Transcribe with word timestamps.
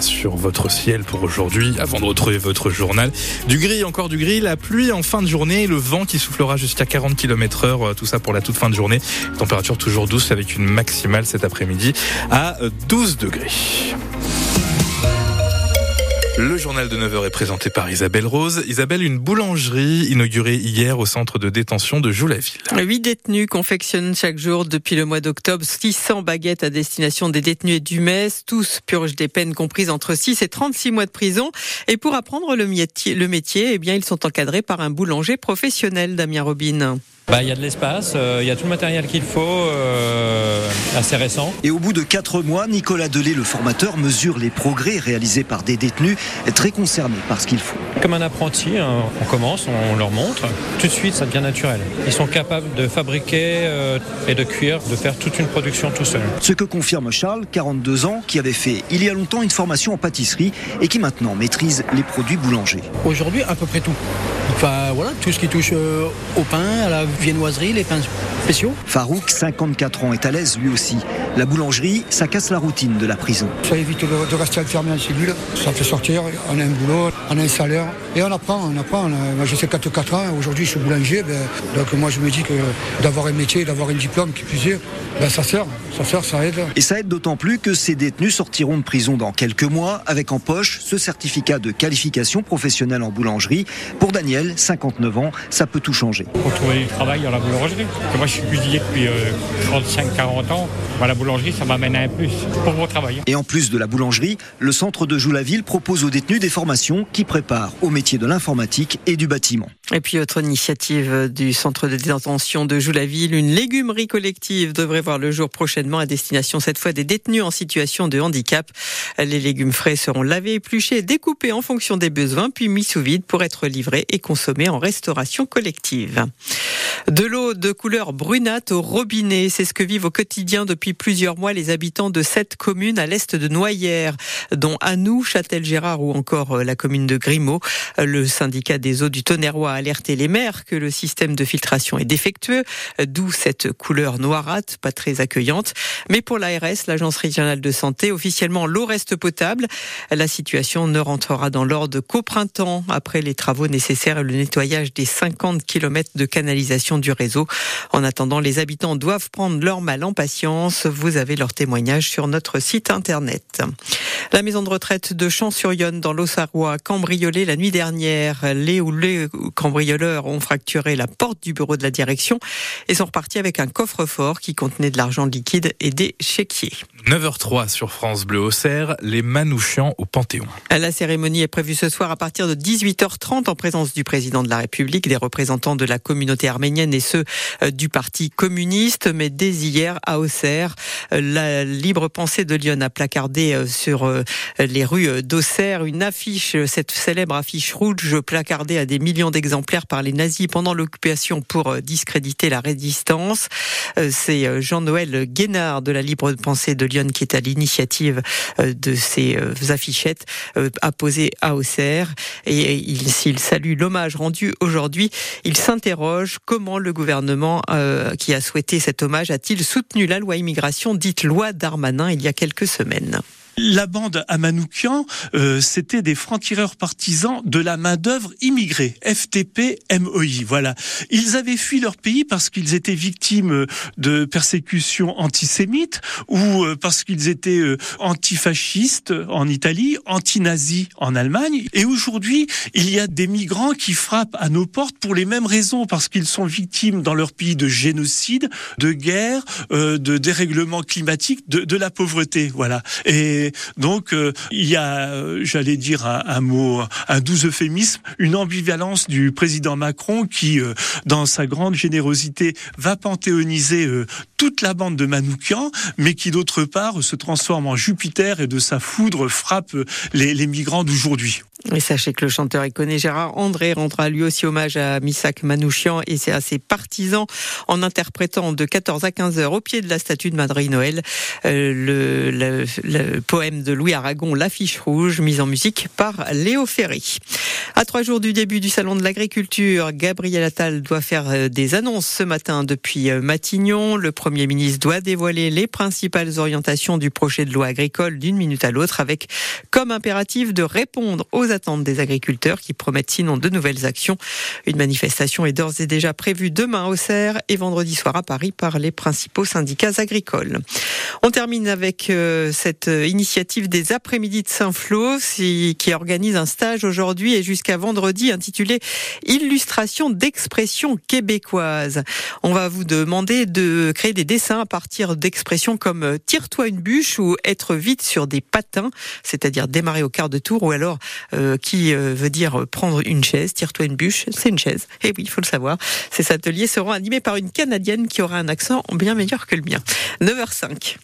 Sur 0.00 0.34
votre 0.34 0.68
ciel 0.68 1.04
pour 1.04 1.22
aujourd'hui, 1.22 1.76
avant 1.78 2.00
de 2.00 2.04
retrouver 2.04 2.38
votre 2.38 2.70
journal. 2.70 3.12
Du 3.46 3.56
gris, 3.58 3.84
encore 3.84 4.08
du 4.08 4.18
gris, 4.18 4.40
la 4.40 4.56
pluie 4.56 4.90
en 4.90 5.04
fin 5.04 5.22
de 5.22 5.28
journée, 5.28 5.68
le 5.68 5.76
vent 5.76 6.04
qui 6.04 6.18
soufflera 6.18 6.56
jusqu'à 6.56 6.84
40 6.84 7.14
km 7.14 7.64
heure, 7.64 7.94
tout 7.94 8.04
ça 8.04 8.18
pour 8.18 8.32
la 8.32 8.40
toute 8.40 8.56
fin 8.56 8.68
de 8.68 8.74
journée. 8.74 9.00
Température 9.38 9.78
toujours 9.78 10.08
douce 10.08 10.32
avec 10.32 10.56
une 10.56 10.64
maximale 10.64 11.24
cet 11.24 11.44
après-midi 11.44 11.92
à 12.32 12.56
12 12.88 13.16
degrés. 13.16 13.52
Le 16.38 16.58
journal 16.58 16.90
de 16.90 16.98
9h 16.98 17.26
est 17.26 17.30
présenté 17.30 17.70
par 17.70 17.90
Isabelle 17.90 18.26
Rose. 18.26 18.62
Isabelle, 18.66 19.02
une 19.02 19.16
boulangerie 19.16 20.08
inaugurée 20.10 20.56
hier 20.56 20.98
au 20.98 21.06
centre 21.06 21.38
de 21.38 21.48
détention 21.48 21.98
de 21.98 22.12
Joux-la-Ville. 22.12 22.60
Huit 22.76 23.00
détenus 23.00 23.46
confectionnent 23.46 24.14
chaque 24.14 24.36
jour 24.36 24.66
depuis 24.66 24.96
le 24.96 25.06
mois 25.06 25.20
d'octobre 25.20 25.64
600 25.64 26.20
baguettes 26.20 26.62
à 26.62 26.68
destination 26.68 27.30
des 27.30 27.40
détenus 27.40 27.76
et 27.76 27.80
du 27.80 28.00
MES. 28.00 28.28
Tous 28.46 28.80
purgent 28.84 29.16
des 29.16 29.28
peines 29.28 29.54
comprises 29.54 29.88
entre 29.88 30.14
6 30.14 30.42
et 30.42 30.48
36 30.48 30.90
mois 30.90 31.06
de 31.06 31.10
prison. 31.10 31.50
Et 31.88 31.96
pour 31.96 32.14
apprendre 32.14 32.54
le 32.54 32.66
métier, 32.66 33.14
le 33.14 33.28
métier 33.28 33.72
eh 33.72 33.78
bien, 33.78 33.94
ils 33.94 34.04
sont 34.04 34.26
encadrés 34.26 34.60
par 34.60 34.82
un 34.82 34.90
boulanger 34.90 35.38
professionnel, 35.38 36.16
Damien 36.16 36.42
Robin. 36.42 36.98
Bah, 37.28 37.42
il 37.42 37.48
y 37.48 37.50
a 37.50 37.56
de 37.56 37.60
l'espace, 37.60 38.12
euh, 38.14 38.38
il 38.40 38.46
y 38.46 38.52
a 38.52 38.56
tout 38.56 38.62
le 38.62 38.68
matériel 38.68 39.04
qu'il 39.08 39.22
faut, 39.22 39.40
euh, 39.40 40.70
assez 40.96 41.16
récent. 41.16 41.52
Et 41.64 41.72
au 41.72 41.80
bout 41.80 41.92
de 41.92 42.02
quatre 42.02 42.40
mois, 42.40 42.68
Nicolas 42.68 43.08
Delay, 43.08 43.34
le 43.34 43.42
formateur, 43.42 43.96
mesure 43.96 44.38
les 44.38 44.48
progrès 44.48 44.98
réalisés 44.98 45.42
par 45.42 45.64
des 45.64 45.76
détenus 45.76 46.16
très 46.54 46.70
concernés 46.70 47.16
par 47.28 47.40
ce 47.40 47.48
qu'il 47.48 47.58
faut. 47.58 47.76
Comme 48.00 48.14
un 48.14 48.20
apprenti, 48.20 48.78
hein, 48.78 49.02
on 49.20 49.24
commence, 49.24 49.66
on 49.66 49.96
leur 49.96 50.12
montre, 50.12 50.46
tout 50.78 50.86
de 50.86 50.92
suite 50.92 51.14
ça 51.14 51.26
devient 51.26 51.40
naturel. 51.40 51.80
Ils 52.06 52.12
sont 52.12 52.28
capables 52.28 52.72
de 52.76 52.86
fabriquer 52.86 53.64
euh, 53.64 53.98
et 54.28 54.36
de 54.36 54.44
cuire, 54.44 54.78
de 54.88 54.94
faire 54.94 55.16
toute 55.16 55.40
une 55.40 55.48
production 55.48 55.90
tout 55.90 56.04
seul. 56.04 56.22
Ce 56.40 56.52
que 56.52 56.64
confirme 56.64 57.10
Charles, 57.10 57.44
42 57.50 58.06
ans, 58.06 58.22
qui 58.28 58.38
avait 58.38 58.52
fait 58.52 58.84
il 58.92 59.02
y 59.02 59.10
a 59.10 59.14
longtemps 59.14 59.42
une 59.42 59.50
formation 59.50 59.92
en 59.92 59.98
pâtisserie 59.98 60.52
et 60.80 60.86
qui 60.86 61.00
maintenant 61.00 61.34
maîtrise 61.34 61.82
les 61.92 62.04
produits 62.04 62.36
boulangers. 62.36 62.82
Aujourd'hui, 63.04 63.42
à 63.42 63.56
peu 63.56 63.66
près 63.66 63.80
tout. 63.80 63.94
Enfin 64.56 64.92
voilà, 64.94 65.10
tout 65.20 65.30
ce 65.30 65.38
qui 65.38 65.48
touche 65.48 65.72
au 65.72 66.42
pain, 66.50 66.80
à 66.86 66.88
la 66.88 67.04
viennoiserie, 67.04 67.74
les 67.74 67.84
pains 67.84 68.00
spéciaux. 68.44 68.72
Farouk, 68.86 69.28
54 69.28 70.04
ans, 70.04 70.12
est 70.14 70.24
à 70.24 70.30
l'aise 70.30 70.58
lui 70.58 70.70
aussi. 70.70 70.96
La 71.36 71.44
boulangerie, 71.44 72.02
ça 72.08 72.26
casse 72.26 72.50
la 72.50 72.58
routine 72.58 72.96
de 72.96 73.06
la 73.06 73.14
prison. 73.14 73.46
Ça 73.62 73.76
évite 73.76 74.00
de, 74.00 74.34
rester 74.34 74.60
enfermé 74.60 74.92
en 74.92 74.98
cellule. 74.98 75.34
Ça 75.54 75.70
fait 75.70 75.84
sortir, 75.84 76.22
on 76.50 76.58
a 76.58 76.62
un 76.62 76.68
boulot, 76.68 77.10
on 77.30 77.38
a 77.38 77.42
un 77.42 77.48
salaire. 77.48 77.86
Et 78.14 78.22
on 78.22 78.32
apprend, 78.32 78.70
on 78.74 78.78
apprend. 78.78 79.08
moi 79.08 79.44
j'ai 79.44 79.56
54 79.56 80.14
ans, 80.14 80.24
aujourd'hui 80.38 80.64
je 80.64 80.70
suis 80.70 80.80
boulanger. 80.80 81.22
Ben, 81.22 81.36
donc 81.76 81.92
moi 81.92 82.08
je 82.08 82.20
me 82.20 82.30
dis 82.30 82.42
que 82.42 82.54
d'avoir 83.02 83.26
un 83.26 83.32
métier, 83.32 83.66
d'avoir 83.66 83.90
un 83.90 83.94
diplôme 83.94 84.32
qui 84.32 84.44
puisse 84.44 84.78
ben, 85.20 85.30
ça 85.30 85.42
sert, 85.42 85.66
ça 85.96 86.04
sert, 86.04 86.24
ça 86.24 86.44
aide. 86.44 86.58
Et 86.74 86.80
ça 86.80 87.00
aide 87.00 87.08
d'autant 87.08 87.36
plus 87.36 87.58
que 87.58 87.74
ces 87.74 87.94
détenus 87.94 88.34
sortiront 88.34 88.78
de 88.78 88.82
prison 88.82 89.16
dans 89.16 89.32
quelques 89.32 89.64
mois 89.64 90.02
avec 90.06 90.32
en 90.32 90.38
poche 90.38 90.80
ce 90.82 90.98
certificat 90.98 91.58
de 91.58 91.70
qualification 91.70 92.42
professionnelle 92.42 93.02
en 93.02 93.10
boulangerie. 93.10 93.66
Pour 93.98 94.12
Daniel, 94.12 94.54
59 94.56 95.18
ans, 95.18 95.32
ça 95.50 95.66
peut 95.66 95.80
tout 95.80 95.92
changer. 95.92 96.26
Retrouver 96.44 96.80
du 96.80 96.86
travail 96.86 97.22
dans 97.22 97.30
la 97.30 97.38
boulangerie. 97.38 97.86
moi 98.16 98.26
je 98.26 98.32
suis 98.32 98.42
cuisinier 98.42 98.78
depuis 98.78 99.06
35-40 99.70 99.96
euh, 100.18 100.42
la 101.04 101.14
boulangerie, 101.14 101.52
ça 101.52 101.64
m'amène 101.64 101.94
un 101.94 102.08
plus 102.08 102.30
pour 102.64 102.72
mon 102.72 102.86
travail. 102.86 103.20
Et 103.26 103.34
en 103.34 103.44
plus 103.44 103.70
de 103.70 103.76
la 103.76 103.86
boulangerie, 103.86 104.38
le 104.58 104.72
centre 104.72 105.06
de 105.06 105.18
Joux-la-Ville 105.18 105.62
propose 105.62 106.04
aux 106.04 106.10
détenus 106.10 106.40
des 106.40 106.48
formations 106.48 107.06
qui 107.12 107.24
préparent 107.24 107.72
au 107.82 107.90
métier 107.90 108.18
de 108.18 108.26
l'informatique 108.26 108.98
et 109.06 109.16
du 109.16 109.26
bâtiment. 109.26 109.68
Et 109.94 110.00
puis 110.00 110.18
autre 110.18 110.42
initiative 110.42 111.30
du 111.32 111.52
centre 111.52 111.86
de 111.86 111.94
détention 111.94 112.64
de 112.64 112.80
Joux-la-Ville, 112.80 113.36
une 113.36 113.54
légumerie 113.54 114.08
collective 114.08 114.72
devrait 114.72 115.00
voir 115.00 115.18
le 115.18 115.30
jour 115.30 115.48
prochainement 115.48 116.00
à 116.00 116.06
destination 116.06 116.58
cette 116.58 116.78
fois 116.78 116.92
des 116.92 117.04
détenus 117.04 117.44
en 117.44 117.52
situation 117.52 118.08
de 118.08 118.18
handicap. 118.18 118.68
Les 119.16 119.38
légumes 119.38 119.72
frais 119.72 119.94
seront 119.94 120.22
lavés, 120.22 120.54
épluchés, 120.54 121.02
découpés 121.02 121.52
en 121.52 121.62
fonction 121.62 121.96
des 121.96 122.10
besoins, 122.10 122.50
puis 122.50 122.68
mis 122.68 122.82
sous 122.82 123.00
vide 123.00 123.22
pour 123.24 123.44
être 123.44 123.68
livrés 123.68 124.06
et 124.10 124.18
consommés 124.18 124.68
en 124.68 124.80
restauration 124.80 125.46
collective. 125.46 126.26
De 127.06 127.24
l'eau 127.24 127.54
de 127.54 127.70
couleur 127.70 128.12
brunâtre 128.12 128.72
au 128.72 128.82
robinet, 128.82 129.48
c'est 129.50 129.64
ce 129.64 129.72
que 129.72 129.84
vivent 129.84 130.06
au 130.06 130.10
quotidien 130.10 130.64
depuis 130.64 130.94
plusieurs 130.94 131.38
mois 131.38 131.52
les 131.52 131.70
habitants 131.70 132.10
de 132.10 132.22
sept 132.22 132.56
communes 132.56 132.98
à 132.98 133.06
l'est 133.06 133.36
de 133.36 133.46
Noyères, 133.46 134.16
dont 134.50 134.78
Anou, 134.80 135.22
Châtel-Gérard 135.22 136.02
ou 136.02 136.12
encore 136.12 136.64
la 136.64 136.74
commune 136.74 137.06
de 137.06 137.16
Grimaud. 137.16 137.60
Le 137.98 138.26
syndicat 138.26 138.78
des 138.78 139.04
eaux 139.04 139.08
du 139.08 139.22
Tonnerrois 139.22 139.75
alerté 139.76 140.16
les 140.16 140.28
maires 140.28 140.64
que 140.64 140.76
le 140.76 140.90
système 140.90 141.36
de 141.36 141.44
filtration 141.44 141.98
est 141.98 142.04
défectueux, 142.04 142.64
d'où 143.06 143.30
cette 143.30 143.72
couleur 143.72 144.18
noirâtre, 144.18 144.78
pas 144.78 144.92
très 144.92 145.20
accueillante. 145.20 145.74
Mais 146.10 146.22
pour 146.22 146.38
l'ARS, 146.38 146.86
l'Agence 146.86 147.16
régionale 147.16 147.60
de 147.60 147.70
santé, 147.70 148.12
officiellement 148.12 148.66
l'eau 148.66 148.86
reste 148.86 149.16
potable. 149.16 149.66
La 150.10 150.28
situation 150.28 150.86
ne 150.86 150.98
rentrera 150.98 151.50
dans 151.50 151.64
l'ordre 151.64 152.00
qu'au 152.00 152.22
printemps, 152.22 152.84
après 152.88 153.22
les 153.22 153.34
travaux 153.34 153.68
nécessaires 153.68 154.18
et 154.18 154.22
le 154.22 154.34
nettoyage 154.34 154.92
des 154.92 155.04
50 155.04 155.64
km 155.64 156.10
de 156.14 156.24
canalisation 156.24 156.98
du 156.98 157.12
réseau. 157.12 157.46
En 157.92 158.04
attendant, 158.04 158.40
les 158.40 158.58
habitants 158.58 158.96
doivent 158.96 159.30
prendre 159.30 159.62
leur 159.62 159.80
mal 159.80 160.04
en 160.04 160.12
patience. 160.12 160.86
Vous 160.86 161.16
avez 161.16 161.36
leur 161.36 161.52
témoignage 161.52 162.08
sur 162.08 162.28
notre 162.28 162.60
site 162.60 162.90
internet. 162.90 163.62
La 164.32 164.42
maison 164.42 164.62
de 164.62 164.68
retraite 164.68 165.12
de 165.12 165.28
Champs-sur-Yonne 165.28 166.00
dans 166.00 166.12
l'Auxerrois, 166.12 166.78
cambriolée 166.78 167.44
la 167.44 167.56
nuit 167.56 167.70
dernière. 167.70 168.40
Les 168.54 168.80
ou 168.80 168.92
les 168.92 169.28
cambrioleurs 169.54 170.26
ont 170.26 170.40
fracturé 170.40 170.96
la 170.96 171.06
porte 171.06 171.42
du 171.42 171.52
bureau 171.52 171.76
de 171.76 171.82
la 171.82 171.90
direction 171.90 172.38
et 172.88 172.94
sont 172.94 173.06
repartis 173.06 173.38
avec 173.38 173.60
un 173.60 173.66
coffre-fort 173.66 174.40
qui 174.40 174.54
contenait 174.54 174.90
de 174.90 174.98
l'argent 174.98 175.26
liquide 175.26 175.74
et 175.80 175.90
des 175.90 176.16
chéquiers. 176.20 176.72
9h03 177.06 177.68
sur 177.68 177.92
France 177.92 178.24
Bleu 178.24 178.40
Auxerre, 178.40 178.96
les 179.00 179.22
Manouchians 179.22 179.94
au 179.96 180.06
Panthéon. 180.06 180.46
La 180.70 180.90
cérémonie 180.90 181.42
est 181.42 181.48
prévue 181.48 181.76
ce 181.76 181.88
soir 181.88 182.10
à 182.10 182.16
partir 182.16 182.48
de 182.48 182.54
18h30 182.54 183.48
en 183.48 183.54
présence 183.54 183.94
du 183.94 184.02
président 184.02 184.42
de 184.42 184.48
la 184.48 184.58
République, 184.58 185.08
des 185.08 185.16
représentants 185.16 185.76
de 185.76 185.84
la 185.84 185.98
communauté 185.98 186.48
arménienne 186.48 186.92
et 186.92 187.00
ceux 187.00 187.24
euh, 187.62 187.70
du 187.70 187.88
Parti 187.88 188.30
communiste. 188.30 189.08
Mais 189.14 189.30
dès 189.30 189.50
hier, 189.50 189.98
à 190.04 190.18
Auxerre, 190.18 190.74
euh, 191.12 191.20
la 191.20 191.64
libre 191.64 192.08
pensée 192.08 192.44
de 192.44 192.54
Lyon 192.56 192.80
a 192.80 192.90
placardé 192.90 193.52
euh, 193.52 193.66
sur 193.66 194.15
les 194.58 194.84
rues 194.84 195.22
d'Auxerre. 195.22 195.84
Une 195.84 196.02
affiche, 196.02 196.56
cette 196.66 196.90
célèbre 196.90 197.34
affiche 197.34 197.72
rouge 197.72 198.20
placardée 198.20 198.78
à 198.78 198.86
des 198.86 198.98
millions 198.98 199.30
d'exemplaires 199.30 199.86
par 199.86 200.02
les 200.02 200.12
nazis 200.12 200.46
pendant 200.46 200.74
l'occupation 200.74 201.40
pour 201.40 201.76
discréditer 201.82 202.48
la 202.48 202.60
résistance. 202.60 203.48
C'est 204.10 204.60
Jean-Noël 204.60 205.26
Guénard 205.26 205.82
de 205.82 205.92
la 205.92 206.02
libre 206.02 206.32
pensée 206.32 206.74
de 206.74 206.86
Lyon 206.86 207.08
qui 207.12 207.24
est 207.24 207.34
à 207.34 207.40
l'initiative 207.40 208.22
de 208.58 208.94
ces 208.94 209.38
affichettes 209.68 210.26
apposées 210.82 211.30
à 211.40 211.54
Auxerre. 211.54 212.14
Et 212.46 212.74
il, 212.74 213.10
s'il 213.10 213.38
salue 213.38 213.78
l'hommage 213.78 214.16
rendu 214.16 214.52
aujourd'hui, 214.60 215.10
il 215.44 215.56
s'interroge 215.56 216.38
comment 216.44 216.78
le 216.78 216.92
gouvernement 216.92 217.62
euh, 217.70 218.14
qui 218.14 218.34
a 218.34 218.40
souhaité 218.40 218.80
cet 218.80 219.02
hommage 219.02 219.30
a-t-il 219.30 219.64
soutenu 219.64 220.06
la 220.06 220.18
loi 220.18 220.36
immigration 220.36 220.94
dite 220.94 221.22
loi 221.22 221.52
Darmanin 221.52 222.10
il 222.10 222.22
y 222.22 222.28
a 222.28 222.32
quelques 222.32 222.66
semaines? 222.66 223.20
La 223.58 223.86
bande 223.86 224.22
à 224.28 224.36
Manoukian, 224.36 225.06
euh, 225.34 225.62
c'était 225.62 226.02
des 226.02 226.14
francs-tireurs 226.14 226.76
partisans 226.76 227.40
de 227.44 227.58
la 227.58 227.78
main-d'œuvre 227.78 228.32
immigrée, 228.42 228.94
FTP 229.02 229.78
MOI. 229.98 230.44
Voilà. 230.46 230.74
Ils 231.10 231.36
avaient 231.36 231.56
fui 231.56 231.80
leur 231.80 231.96
pays 231.96 232.24
parce 232.24 232.50
qu'ils 232.50 232.74
étaient 232.74 232.94
victimes 232.94 233.66
de 233.96 234.26
persécutions 234.26 235.18
antisémites 235.18 236.02
ou 236.28 236.64
euh, 236.64 236.76
parce 236.76 237.02
qu'ils 237.02 237.28
étaient 237.28 237.58
euh, 237.58 237.78
antifascistes 237.98 239.14
en 239.28 239.48
Italie, 239.48 239.96
anti-nazis 240.04 240.88
en 240.98 241.14
Allemagne. 241.14 241.66
Et 241.72 241.86
aujourd'hui, 241.86 242.48
il 242.74 242.90
y 242.90 243.00
a 243.00 243.06
des 243.06 243.26
migrants 243.26 243.72
qui 243.72 243.94
frappent 243.94 244.36
à 244.38 244.50
nos 244.50 244.66
portes 244.66 244.98
pour 244.98 245.14
les 245.14 245.24
mêmes 245.24 245.46
raisons, 245.46 245.86
parce 245.86 246.08
qu'ils 246.08 246.26
sont 246.26 246.44
victimes 246.44 247.02
dans 247.02 247.14
leur 247.14 247.32
pays 247.32 247.56
de 247.56 247.68
génocide, 247.68 248.50
de 248.78 248.92
guerre, 248.92 249.42
de 249.70 250.18
dérèglement 250.18 250.82
climatique, 250.82 251.48
de, 251.48 251.60
de 251.60 251.76
la 251.76 251.90
pauvreté. 251.90 252.50
Voilà. 252.54 252.82
Donc, 253.76 254.12
euh, 254.12 254.32
il 254.50 254.64
y 254.64 254.76
a, 254.76 255.10
euh, 255.10 255.40
j'allais 255.42 255.76
dire 255.76 256.06
un, 256.06 256.40
mot, 256.40 256.82
un 257.08 257.20
doux 257.20 257.46
euphémisme, 257.46 258.00
une 258.18 258.36
ambivalence 258.36 259.06
du 259.08 259.32
président 259.32 259.76
Macron 259.76 260.26
qui, 260.26 260.60
euh, 260.60 260.74
dans 261.04 261.26
sa 261.26 261.46
grande 261.46 261.74
générosité, 261.74 262.54
va 262.78 262.96
panthéoniser 262.96 263.88
toute 264.36 264.62
la 264.62 264.74
bande 264.74 264.96
de 264.96 265.06
Manoukian, 265.06 265.70
mais 265.98 266.14
qui 266.14 266.30
d'autre 266.30 266.64
part 266.64 267.02
se 267.02 267.16
transforme 267.16 267.66
en 267.66 267.76
Jupiter 267.76 268.40
et 268.40 268.46
de 268.46 268.58
sa 268.58 268.80
foudre 268.80 269.28
frappe 269.28 269.76
les, 270.12 270.34
les 270.34 270.46
migrants 270.46 270.84
d'aujourd'hui. 270.84 271.42
Et 271.74 271.80
sachez 271.80 272.12
que 272.12 272.24
le 272.24 272.30
chanteur 272.30 272.64
iconé 272.64 272.98
Gérard 272.98 273.36
André 273.36 273.72
rendra 273.72 274.08
lui 274.08 274.22
aussi 274.22 274.46
hommage 274.46 274.76
à 274.76 275.00
Misak 275.00 275.42
Manouchian 275.42 276.00
et 276.06 276.16
à 276.30 276.40
ses 276.40 276.58
partisans 276.58 277.26
en 277.66 277.82
interprétant 277.82 278.52
de 278.52 278.64
14 278.64 279.04
à 279.04 279.10
15 279.10 279.38
heures 279.38 279.52
au 279.52 279.60
pied 279.60 279.80
de 279.80 279.88
la 279.88 279.98
statue 279.98 280.30
de 280.30 280.36
Madrid 280.36 280.70
Noël 280.70 281.02
euh, 281.44 281.72
le, 281.74 282.30
le, 282.30 282.64
le, 282.84 283.20
poème 283.20 283.62
de 283.62 283.72
Louis 283.72 283.94
Aragon, 283.94 284.34
L'affiche 284.34 284.78
rouge, 284.78 285.20
mise 285.20 285.40
en 285.40 285.46
musique 285.46 285.88
par 285.96 286.26
Léo 286.32 286.66
Ferry. 286.66 287.18
À 287.74 287.84
trois 287.84 288.02
jours 288.02 288.20
du 288.20 288.32
début 288.32 288.60
du 288.60 288.70
salon 288.70 288.96
de 288.96 289.02
l'agriculture, 289.02 289.92
Gabriel 289.92 290.42
Attal 290.44 290.82
doit 290.82 291.00
faire 291.00 291.28
euh, 291.28 291.48
des 291.48 291.74
annonces 291.74 292.06
ce 292.06 292.22
matin 292.22 292.64
depuis 292.64 293.10
euh, 293.10 293.20
Matignon. 293.20 293.96
Le 293.96 294.12
Premier 294.12 294.46
ministre 294.46 294.78
doit 294.78 295.00
dévoiler 295.00 295.50
les 295.50 295.66
principales 295.66 296.38
orientations 296.38 296.96
du 296.96 297.10
projet 297.10 297.44
de 297.44 297.52
loi 297.52 297.66
agricole 297.66 298.18
d'une 298.18 298.36
minute 298.36 298.64
à 298.64 298.70
l'autre 298.70 299.00
avec 299.00 299.28
comme 299.70 299.90
impératif 299.90 300.54
de 300.54 300.62
répondre 300.62 301.26
aux 301.32 301.50
attentes 301.56 301.82
des 301.82 301.98
agriculteurs 301.98 302.60
qui 302.60 302.72
promettent 302.72 303.10
sinon 303.10 303.36
de 303.36 303.48
nouvelles 303.48 303.84
actions. 303.84 304.16
Une 304.66 304.76
manifestation 304.76 305.44
est 305.44 305.52
d'ores 305.52 305.80
et 305.80 305.88
déjà 305.88 306.14
prévue 306.14 306.52
demain 306.52 306.86
au 306.86 306.94
Cerf 306.94 307.38
et 307.48 307.56
vendredi 307.56 307.96
soir 307.96 308.14
à 308.14 308.22
Paris 308.22 308.52
par 308.52 308.78
les 308.78 308.92
principaux 308.92 309.44
syndicats 309.44 309.92
agricoles. 309.98 310.60
On 311.22 311.30
termine 311.30 311.66
avec 311.66 312.10
euh, 312.10 312.52
cette 312.52 312.86
initiative 312.86 313.68
des 313.68 313.92
après-midi 313.92 314.44
de 314.44 314.48
Saint-Flour 314.48 315.18
qui 315.18 315.92
organise 315.92 316.36
un 316.36 316.46
stage 316.46 316.84
aujourd'hui 316.84 317.34
et 317.34 317.42
jusqu'à 317.42 317.76
vendredi 317.76 318.30
intitulé 318.30 318.80
Illustration 319.26 320.10
d'expressions 320.10 320.98
québécoises. 321.08 322.02
On 322.42 322.52
va 322.52 322.68
vous 322.68 322.84
demander 322.84 323.46
de 323.46 323.92
créer 323.94 324.12
des 324.12 324.24
dessins 324.24 324.60
à 324.60 324.66
partir 324.66 325.16
d'expressions 325.16 325.76
comme 325.76 326.02
euh, 326.02 326.18
tire-toi 326.24 326.68
une 326.68 326.80
bûche 326.80 327.18
ou 327.18 327.36
être 327.44 327.74
vite 327.74 328.02
sur 328.02 328.26
des 328.26 328.40
patins, 328.40 328.90
c'est-à-dire 329.22 329.68
démarrer 329.68 330.02
au 330.02 330.08
quart 330.08 330.28
de 330.28 330.38
tour 330.38 330.62
ou 330.62 330.70
alors 330.70 330.98
euh, 331.32 331.45
qui 331.60 331.94
euh, 331.94 332.14
veut 332.14 332.30
dire 332.30 332.66
prendre 332.70 333.00
une 333.06 333.22
chaise, 333.22 333.54
tire-toi 333.54 333.86
une 333.86 333.96
bûche, 333.96 334.26
c'est 334.30 334.48
une 334.48 334.58
chaise. 334.58 334.88
Et 335.02 335.08
eh 335.08 335.12
oui, 335.16 335.24
il 335.24 335.30
faut 335.30 335.40
le 335.40 335.46
savoir. 335.46 335.78
Ces 336.10 336.32
ateliers 336.32 336.66
seront 336.66 336.90
animés 336.90 337.20
par 337.20 337.36
une 337.36 337.50
Canadienne 337.50 338.08
qui 338.08 338.22
aura 338.22 338.38
un 338.38 338.48
accent 338.48 338.82
bien 338.92 339.14
meilleur 339.14 339.46
que 339.46 339.54
le 339.54 339.62
mien. 339.62 339.78
9h05. 340.20 340.96